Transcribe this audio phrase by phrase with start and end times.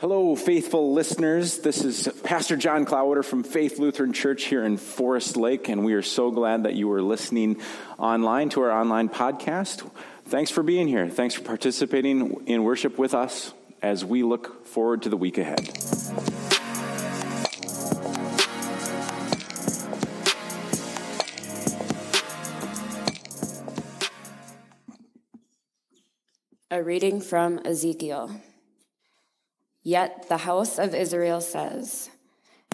[0.00, 1.58] Hello, faithful listeners.
[1.58, 5.92] This is Pastor John Klawiter from Faith Lutheran Church here in Forest Lake, and we
[5.92, 7.60] are so glad that you are listening
[7.98, 9.86] online to our online podcast.
[10.24, 11.10] Thanks for being here.
[11.10, 13.52] Thanks for participating in worship with us
[13.82, 15.68] as we look forward to the week ahead.
[26.70, 28.40] A reading from Ezekiel.
[29.82, 32.10] Yet the house of Israel says,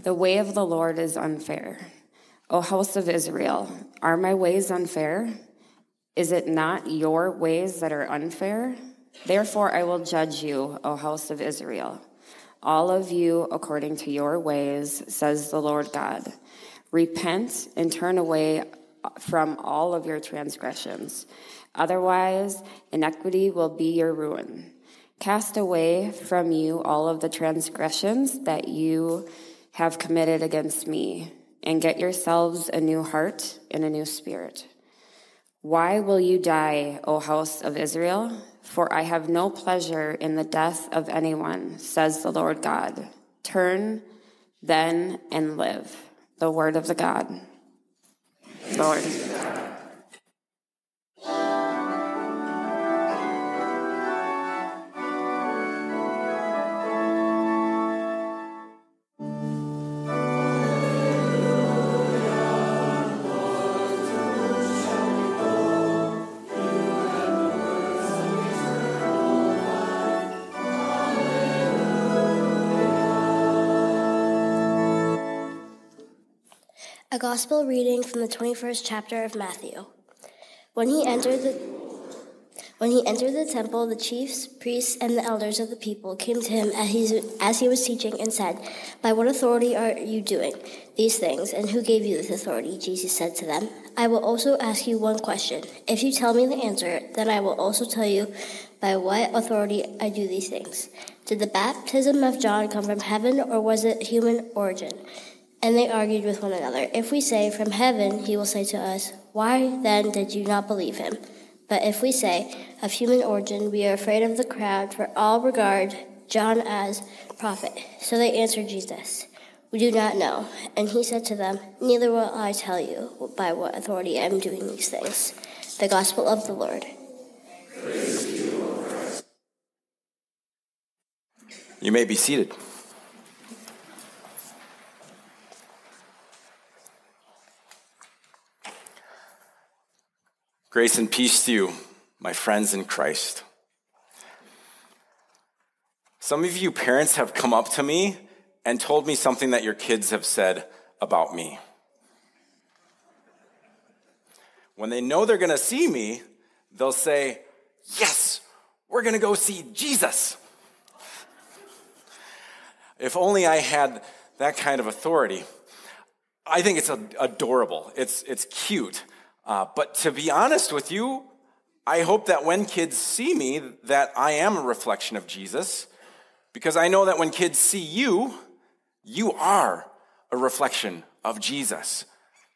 [0.02, 1.78] The way of the Lord is unfair.
[2.50, 3.70] O house of Israel,
[4.02, 5.32] are my ways unfair?
[6.16, 8.76] Is it not your ways that are unfair?
[9.24, 12.00] Therefore I will judge you, O house of Israel.
[12.62, 16.32] All of you according to your ways, says the Lord God.
[16.90, 18.64] Repent and turn away
[19.20, 21.26] from all of your transgressions.
[21.74, 24.72] Otherwise, iniquity will be your ruin.
[25.18, 29.28] Cast away from you all of the transgressions that you
[29.72, 31.32] have committed against me,
[31.62, 34.66] and get yourselves a new heart and a new spirit.
[35.62, 38.40] Why will you die, O house of Israel?
[38.62, 43.08] For I have no pleasure in the death of anyone, says the Lord God.
[43.42, 44.02] Turn
[44.62, 45.94] then and live.
[46.38, 47.40] The word of the God.
[48.76, 49.02] Lord.
[77.16, 79.86] A Gospel reading from the 21st chapter of Matthew.
[80.74, 81.52] When he entered the
[82.76, 86.42] when he entered the temple, the chiefs, priests, and the elders of the people came
[86.42, 88.60] to him as he, as he was teaching and said,
[89.00, 90.52] By what authority are you doing
[90.98, 92.76] these things, and who gave you this authority?
[92.76, 95.64] Jesus said to them, I will also ask you one question.
[95.88, 98.30] If you tell me the answer, then I will also tell you
[98.78, 100.90] by what authority I do these things.
[101.24, 104.92] Did the baptism of John come from heaven, or was it human origin?
[105.62, 106.88] And they argued with one another.
[106.92, 110.68] If we say, From heaven, he will say to us, Why then did you not
[110.68, 111.16] believe him?
[111.68, 115.40] But if we say, Of human origin, we are afraid of the crowd, for all
[115.40, 115.96] regard
[116.28, 117.02] John as
[117.38, 117.72] prophet.
[118.00, 119.26] So they answered Jesus,
[119.70, 120.46] We do not know.
[120.76, 124.38] And he said to them, Neither will I tell you by what authority I am
[124.38, 125.32] doing these things.
[125.78, 126.84] The Gospel of the Lord.
[131.80, 132.52] You may be seated.
[140.76, 141.72] Grace and peace to you,
[142.20, 143.44] my friends in Christ.
[146.18, 148.18] Some of you parents have come up to me
[148.62, 150.66] and told me something that your kids have said
[151.00, 151.58] about me.
[154.74, 156.20] When they know they're going to see me,
[156.70, 157.40] they'll say,
[157.98, 158.42] Yes,
[158.90, 160.36] we're going to go see Jesus.
[162.98, 164.02] If only I had
[164.36, 165.42] that kind of authority.
[166.46, 167.90] I think it's adorable.
[167.96, 169.04] It's, it's cute.
[169.46, 171.22] Uh, but to be honest with you,
[171.86, 175.86] I hope that when kids see me, that I am a reflection of Jesus,
[176.52, 178.34] because I know that when kids see you,
[179.04, 179.88] you are
[180.32, 182.04] a reflection of Jesus.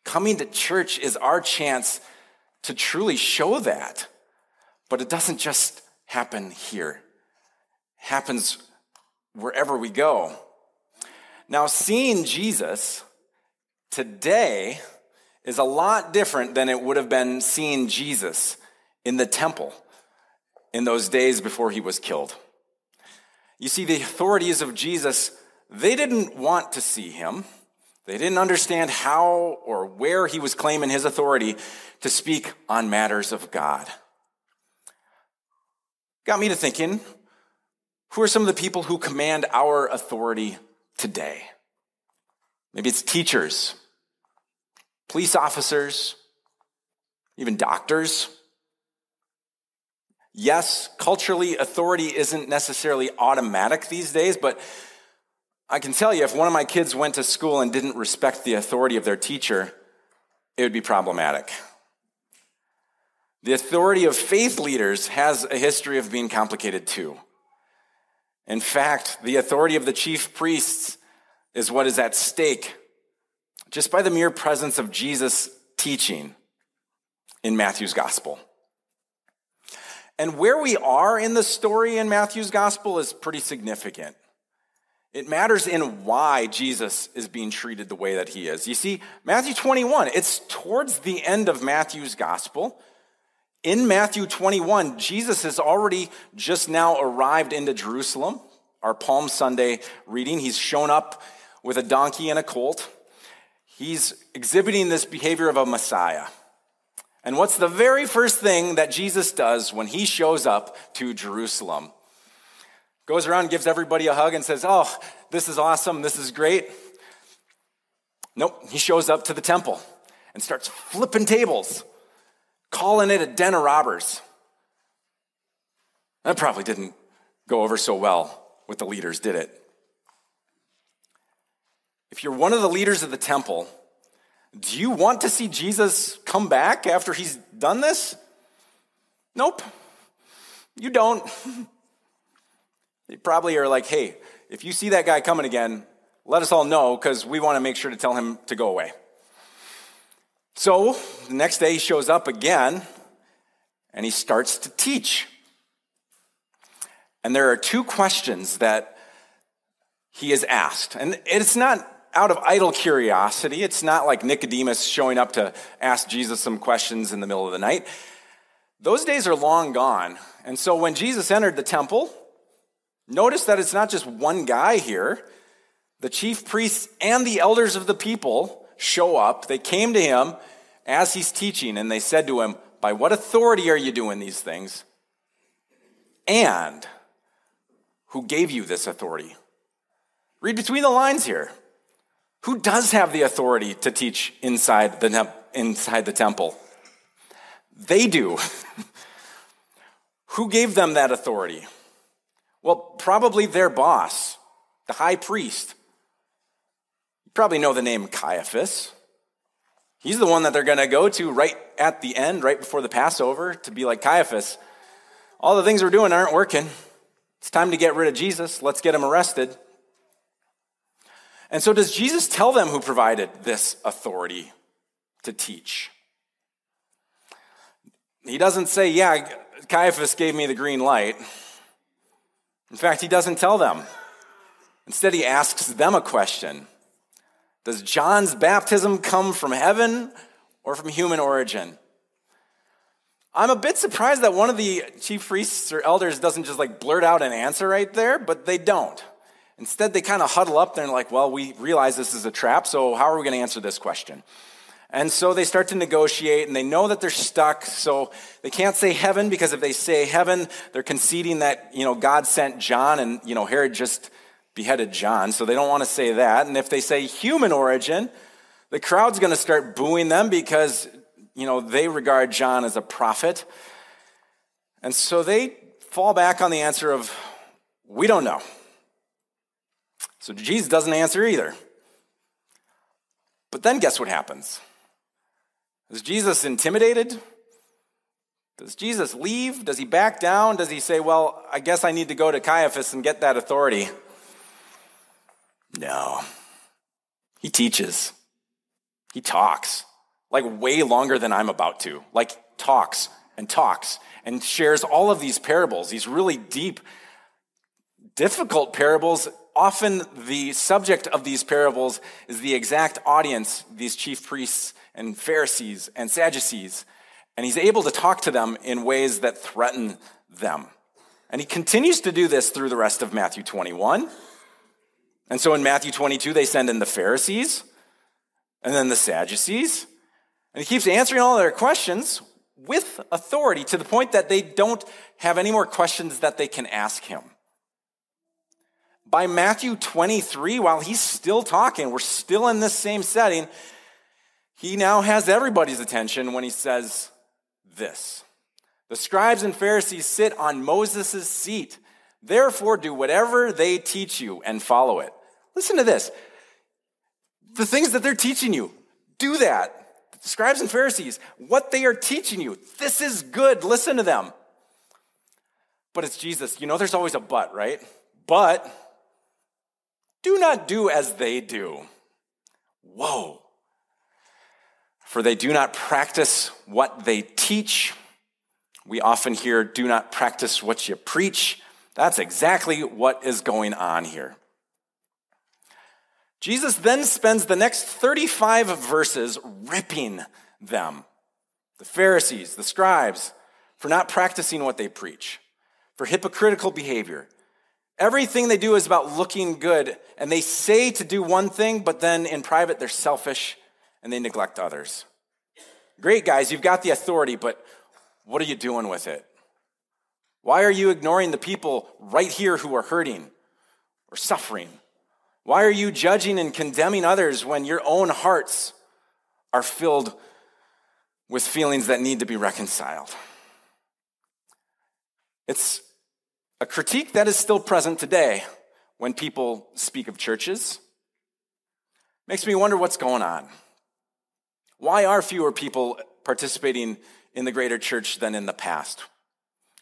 [0.04, 2.00] Coming to church is our chance
[2.62, 4.08] to truly show that.
[4.88, 7.02] But it doesn't just happen here.
[8.00, 8.58] It happens
[9.34, 10.34] wherever we go.
[11.48, 13.04] Now, seeing Jesus
[13.90, 14.80] today
[15.44, 18.56] is a lot different than it would have been seeing Jesus
[19.04, 19.72] in the temple
[20.72, 22.36] in those days before he was killed.
[23.58, 25.32] You see, the authorities of Jesus,
[25.68, 27.44] they didn't want to see him.
[28.06, 31.56] They didn't understand how or where he was claiming his authority
[32.00, 33.86] to speak on matters of God.
[36.24, 37.00] Got me to thinking
[38.12, 40.56] who are some of the people who command our authority
[40.98, 41.42] today?
[42.74, 43.74] Maybe it's teachers,
[45.10, 46.14] police officers,
[47.36, 48.28] even doctors.
[50.32, 54.60] Yes, culturally, authority isn't necessarily automatic these days, but
[55.68, 58.44] I can tell you if one of my kids went to school and didn't respect
[58.44, 59.74] the authority of their teacher,
[60.56, 61.50] it would be problematic.
[63.42, 67.18] The authority of faith leaders has a history of being complicated too.
[68.46, 70.98] In fact, the authority of the chief priests
[71.52, 72.76] is what is at stake
[73.70, 76.34] just by the mere presence of Jesus teaching
[77.42, 78.38] in Matthew's gospel.
[80.18, 84.16] And where we are in the story in Matthew's gospel is pretty significant.
[85.12, 88.68] It matters in why Jesus is being treated the way that he is.
[88.68, 92.78] You see, Matthew 21, it's towards the end of Matthew's gospel.
[93.62, 98.40] In Matthew 21, Jesus has already just now arrived into Jerusalem,
[98.82, 100.38] our Palm Sunday reading.
[100.38, 101.22] He's shown up
[101.64, 102.88] with a donkey and a colt.
[103.80, 106.26] He's exhibiting this behavior of a Messiah.
[107.24, 111.90] And what's the very first thing that Jesus does when he shows up to Jerusalem?
[113.06, 114.86] Goes around, gives everybody a hug, and says, Oh,
[115.30, 116.68] this is awesome, this is great.
[118.36, 119.80] Nope, he shows up to the temple
[120.34, 121.82] and starts flipping tables,
[122.70, 124.20] calling it a den of robbers.
[126.24, 126.92] That probably didn't
[127.48, 129.59] go over so well with the leaders, did it?
[132.20, 133.66] If you're one of the leaders of the temple,
[134.60, 138.14] do you want to see Jesus come back after he's done this?
[139.34, 139.62] Nope.
[140.76, 141.22] You don't.
[143.08, 144.18] you probably are like, hey,
[144.50, 145.82] if you see that guy coming again,
[146.26, 148.68] let us all know because we want to make sure to tell him to go
[148.68, 148.92] away.
[150.56, 152.82] So the next day he shows up again
[153.94, 155.26] and he starts to teach.
[157.24, 158.98] And there are two questions that
[160.10, 160.96] he is asked.
[160.96, 163.62] And it's not out of idle curiosity.
[163.62, 167.52] It's not like Nicodemus showing up to ask Jesus some questions in the middle of
[167.52, 167.86] the night.
[168.80, 170.18] Those days are long gone.
[170.44, 172.12] And so when Jesus entered the temple,
[173.06, 175.24] notice that it's not just one guy here.
[176.00, 179.46] The chief priests and the elders of the people show up.
[179.46, 180.34] They came to him
[180.86, 184.40] as he's teaching, and they said to him, By what authority are you doing these
[184.40, 184.84] things?
[186.26, 186.86] And
[188.06, 189.36] who gave you this authority?
[190.40, 191.50] Read between the lines here.
[192.42, 196.56] Who does have the authority to teach inside the, inside the temple?
[197.76, 198.38] They do.
[200.34, 201.66] Who gave them that authority?
[202.62, 204.38] Well, probably their boss,
[204.86, 205.74] the high priest.
[207.26, 208.92] You probably know the name Caiaphas.
[209.98, 212.80] He's the one that they're going to go to right at the end, right before
[212.80, 214.56] the Passover, to be like Caiaphas.
[215.38, 216.68] All the things we're doing aren't working.
[217.38, 218.62] It's time to get rid of Jesus.
[218.62, 219.56] Let's get him arrested.
[221.50, 224.52] And so, does Jesus tell them who provided this authority
[225.24, 225.90] to teach?
[228.24, 229.28] He doesn't say, Yeah,
[229.68, 231.16] Caiaphas gave me the green light.
[232.70, 233.82] In fact, he doesn't tell them.
[234.86, 236.66] Instead, he asks them a question
[237.64, 240.12] Does John's baptism come from heaven
[240.62, 241.78] or from human origin?
[243.32, 246.80] I'm a bit surprised that one of the chief priests or elders doesn't just like
[246.80, 249.02] blurt out an answer right there, but they don't.
[249.60, 252.30] Instead, they kind of huddle up there and like, well, we realize this is a
[252.30, 254.22] trap, so how are we going to answer this question?
[254.88, 258.10] And so they start to negotiate and they know that they're stuck, so
[258.42, 262.26] they can't say heaven because if they say heaven, they're conceding that, you know, God
[262.26, 264.10] sent John and, you know, Herod just
[264.54, 266.46] beheaded John, so they don't want to say that.
[266.46, 268.08] And if they say human origin,
[268.70, 270.88] the crowd's going to start booing them because,
[271.34, 273.44] you know, they regard John as a prophet.
[274.82, 275.58] And so they
[275.90, 277.14] fall back on the answer of,
[277.86, 278.40] we don't know.
[280.20, 281.54] So Jesus doesn't answer either.
[283.50, 284.60] But then guess what happens?
[285.90, 287.20] Is Jesus intimidated?
[288.58, 289.64] Does Jesus leave?
[289.64, 290.56] Does he back down?
[290.56, 293.36] Does he say, Well, I guess I need to go to Caiaphas and get that
[293.36, 293.88] authority?
[295.78, 296.20] No.
[297.40, 298.12] He teaches.
[299.14, 299.84] He talks,
[300.30, 302.04] like way longer than I'm about to.
[302.12, 306.80] Like, talks and talks and shares all of these parables, these really deep,
[308.14, 314.74] difficult parables often the subject of these parables is the exact audience, these chief priests
[314.94, 316.84] and Pharisees and Sadducees.
[317.36, 319.96] And he's able to talk to them in ways that threaten
[320.28, 320.66] them.
[321.30, 324.08] And he continues to do this through the rest of Matthew 21.
[325.28, 327.62] And so in Matthew 22, they send in the Pharisees
[328.62, 329.86] and then the Sadducees.
[330.54, 332.20] And he keeps answering all their questions
[332.56, 334.84] with authority to the point that they don't
[335.18, 337.22] have any more questions that they can ask him.
[339.10, 343.48] By Matthew 23, while he's still talking, we're still in this same setting,
[344.56, 347.10] he now has everybody's attention when he says
[347.76, 348.22] this
[348.88, 351.78] The scribes and Pharisees sit on Moses' seat.
[352.22, 355.12] Therefore, do whatever they teach you and follow it.
[355.56, 356.10] Listen to this.
[357.54, 358.72] The things that they're teaching you,
[359.18, 359.74] do that.
[360.22, 363.64] The scribes and Pharisees, what they are teaching you, this is good.
[363.64, 364.32] Listen to them.
[365.94, 366.60] But it's Jesus.
[366.60, 367.80] You know, there's always a but, right?
[368.26, 368.70] But
[370.22, 371.80] do not do as they do.
[372.82, 373.42] Whoa.
[375.04, 377.94] For they do not practice what they teach.
[378.86, 381.60] We often hear, do not practice what you preach.
[381.94, 384.36] That's exactly what is going on here.
[386.40, 390.20] Jesus then spends the next 35 verses ripping
[390.60, 391.04] them,
[391.78, 393.32] the Pharisees, the scribes,
[393.76, 395.40] for not practicing what they preach,
[395.96, 397.28] for hypocritical behavior.
[398.00, 402.00] Everything they do is about looking good, and they say to do one thing, but
[402.00, 403.58] then in private they're selfish
[404.02, 405.04] and they neglect others.
[406.00, 407.62] Great, guys, you've got the authority, but
[408.24, 409.26] what are you doing with it?
[410.42, 413.30] Why are you ignoring the people right here who are hurting
[414.10, 414.70] or suffering?
[415.44, 418.72] Why are you judging and condemning others when your own hearts
[419.52, 420.14] are filled
[421.28, 423.14] with feelings that need to be reconciled?
[425.46, 425.82] It's
[426.60, 428.44] a critique that is still present today
[428.98, 430.78] when people speak of churches.
[432.28, 433.48] Makes me wonder what's going on.
[434.78, 436.98] Why are fewer people participating
[437.34, 439.02] in the greater church than in the past?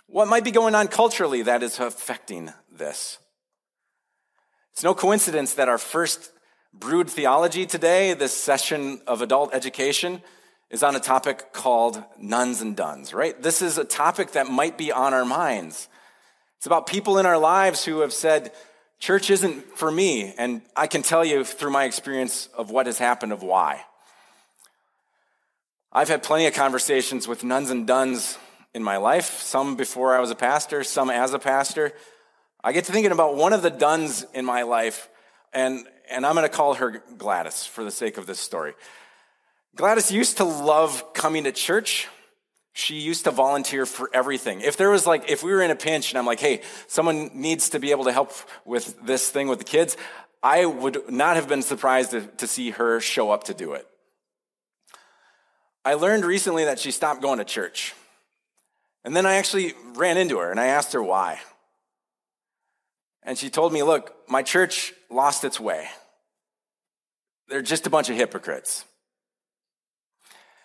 [0.07, 3.19] What might be going on culturally that is affecting this?
[4.73, 6.31] It's no coincidence that our first
[6.73, 10.23] brewed theology today, this session of adult education,
[10.71, 13.41] is on a topic called nones and dones, right?
[13.43, 15.89] This is a topic that might be on our minds.
[16.59, 18.53] It's about people in our lives who have said,
[18.99, 20.35] Church isn't for me.
[20.37, 23.85] And I can tell you through my experience of what has happened, of why.
[25.93, 28.39] I've had plenty of conversations with nones and dones
[28.75, 31.93] in my life, some before I was a pastor, some as a pastor.
[32.63, 35.09] I get to thinking about one of the dones in my life,
[35.53, 38.75] and, and I'm going to call her Gladys for the sake of this story.
[39.77, 42.09] Gladys used to love coming to church.
[42.79, 44.61] She used to volunteer for everything.
[44.61, 47.29] If there was like, if we were in a pinch and I'm like, hey, someone
[47.35, 48.33] needs to be able to help
[48.65, 49.97] with this thing with the kids,
[50.45, 53.85] I would not have been surprised to, to see her show up to do it.
[55.85, 57.95] I learned recently that she stopped going to church.
[59.05, 61.41] And then I actually ran into her and I asked her why.
[63.25, 65.89] And she told me, Look, my church lost its way.
[67.49, 68.85] They're just a bunch of hypocrites.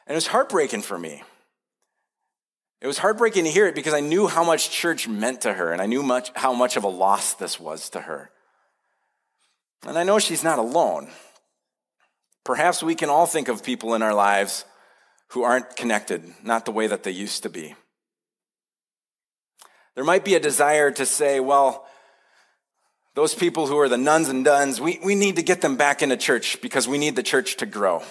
[0.06, 1.24] And it was heartbreaking for me.
[2.84, 5.72] It was heartbreaking to hear it because I knew how much church meant to her
[5.72, 8.30] and I knew much, how much of a loss this was to her.
[9.88, 11.08] And I know she's not alone.
[12.44, 14.66] Perhaps we can all think of people in our lives
[15.30, 17.74] who aren't connected, not the way that they used to be.
[19.96, 21.88] There might be a desire to say, well,
[23.16, 26.02] those people who are the nones and dones, we, we need to get them back
[26.02, 28.04] into church because we need the church to grow.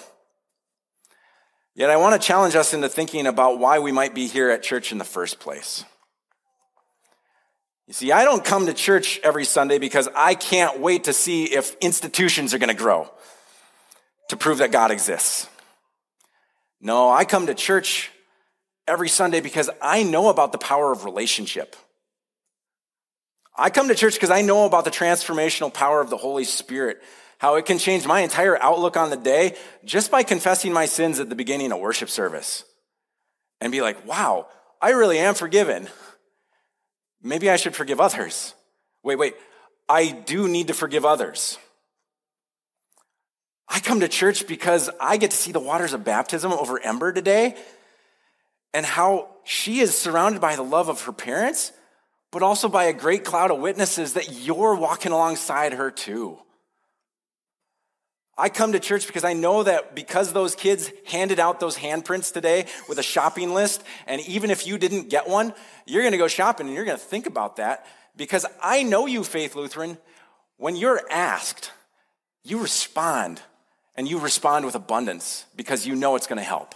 [1.75, 4.61] Yet I want to challenge us into thinking about why we might be here at
[4.61, 5.83] church in the first place.
[7.87, 11.45] You see, I don't come to church every Sunday because I can't wait to see
[11.45, 13.11] if institutions are going to grow
[14.29, 15.49] to prove that God exists.
[16.79, 18.11] No, I come to church
[18.87, 21.75] every Sunday because I know about the power of relationship.
[23.57, 27.01] I come to church because I know about the transformational power of the Holy Spirit,
[27.43, 31.19] how it can change my entire outlook on the day just by confessing my sins
[31.19, 32.63] at the beginning of worship service
[33.59, 34.47] and be like, wow,
[34.81, 35.89] I really am forgiven.
[37.21, 38.53] Maybe I should forgive others.
[39.03, 39.33] Wait, wait,
[39.89, 41.57] I do need to forgive others.
[43.67, 47.11] I come to church because I get to see the waters of baptism over Ember
[47.11, 47.57] today
[48.73, 51.73] and how she is surrounded by the love of her parents
[52.31, 56.39] but also by a great cloud of witnesses that you're walking alongside her too.
[58.37, 62.33] I come to church because I know that because those kids handed out those handprints
[62.33, 65.53] today with a shopping list, and even if you didn't get one,
[65.85, 67.85] you're going to go shopping and you're going to think about that
[68.15, 69.97] because I know you, Faith Lutheran.
[70.57, 71.71] When you're asked,
[72.43, 73.41] you respond,
[73.95, 76.73] and you respond with abundance because you know it's going to help.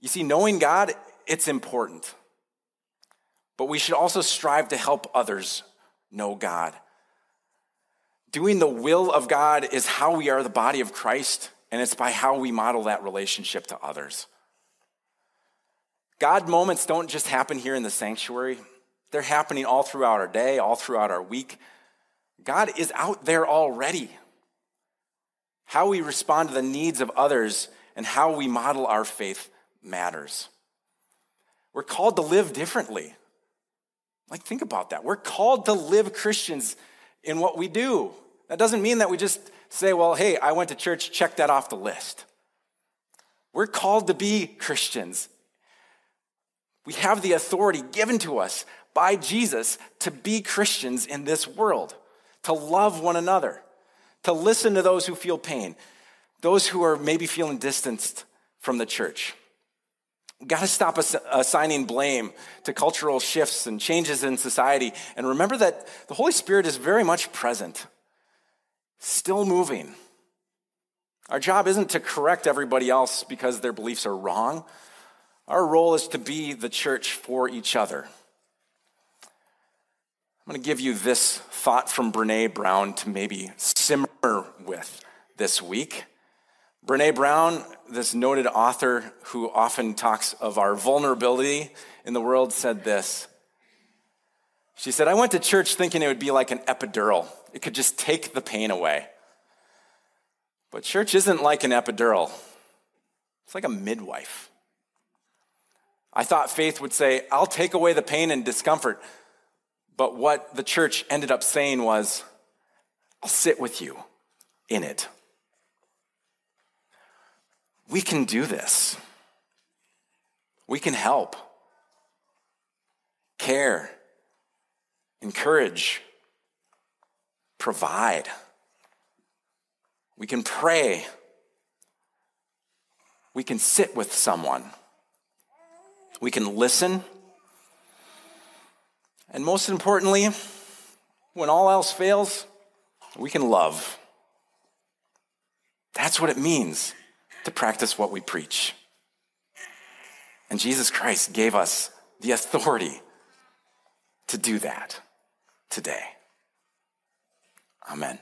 [0.00, 0.92] You see, knowing God,
[1.26, 2.14] it's important
[3.62, 5.62] but we should also strive to help others
[6.10, 6.74] know God.
[8.32, 11.94] Doing the will of God is how we are the body of Christ, and it's
[11.94, 14.26] by how we model that relationship to others.
[16.18, 18.58] God moments don't just happen here in the sanctuary,
[19.10, 21.58] they're happening all throughout our day, all throughout our week.
[22.42, 24.10] God is out there already.
[25.66, 29.50] How we respond to the needs of others and how we model our faith
[29.82, 30.48] matters.
[31.74, 33.14] We're called to live differently.
[34.30, 35.04] Like, think about that.
[35.04, 36.76] We're called to live Christians
[37.24, 38.12] in what we do.
[38.48, 41.50] That doesn't mean that we just say, well, hey, I went to church, check that
[41.50, 42.24] off the list.
[43.52, 45.28] We're called to be Christians.
[46.84, 48.64] We have the authority given to us
[48.94, 51.94] by Jesus to be Christians in this world,
[52.42, 53.62] to love one another,
[54.24, 55.76] to listen to those who feel pain,
[56.40, 58.24] those who are maybe feeling distanced
[58.58, 59.34] from the church.
[60.46, 62.32] Got to stop assigning blame
[62.64, 67.04] to cultural shifts and changes in society and remember that the Holy Spirit is very
[67.04, 67.86] much present.
[68.98, 69.94] still moving.
[71.28, 74.64] Our job isn't to correct everybody else because their beliefs are wrong.
[75.48, 78.06] Our role is to be the church for each other.
[79.24, 84.08] I'm going to give you this thought from Brene Brown to maybe simmer
[84.64, 85.04] with
[85.36, 86.04] this week.
[86.84, 91.70] Brene Brown, this noted author who often talks of our vulnerability
[92.04, 93.28] in the world, said this.
[94.74, 97.74] She said, I went to church thinking it would be like an epidural, it could
[97.74, 99.06] just take the pain away.
[100.72, 102.32] But church isn't like an epidural,
[103.44, 104.50] it's like a midwife.
[106.12, 109.00] I thought faith would say, I'll take away the pain and discomfort.
[109.96, 112.24] But what the church ended up saying was,
[113.22, 113.96] I'll sit with you
[114.68, 115.08] in it.
[117.90, 118.96] We can do this.
[120.66, 121.36] We can help,
[123.38, 123.90] care,
[125.20, 126.00] encourage,
[127.58, 128.28] provide.
[130.16, 131.06] We can pray.
[133.34, 134.64] We can sit with someone.
[136.20, 137.04] We can listen.
[139.30, 140.28] And most importantly,
[141.34, 142.46] when all else fails,
[143.18, 143.98] we can love.
[145.94, 146.94] That's what it means
[147.44, 148.74] to practice what we preach.
[150.50, 153.00] And Jesus Christ gave us the authority
[154.28, 155.00] to do that
[155.70, 156.02] today.
[157.90, 158.18] Amen.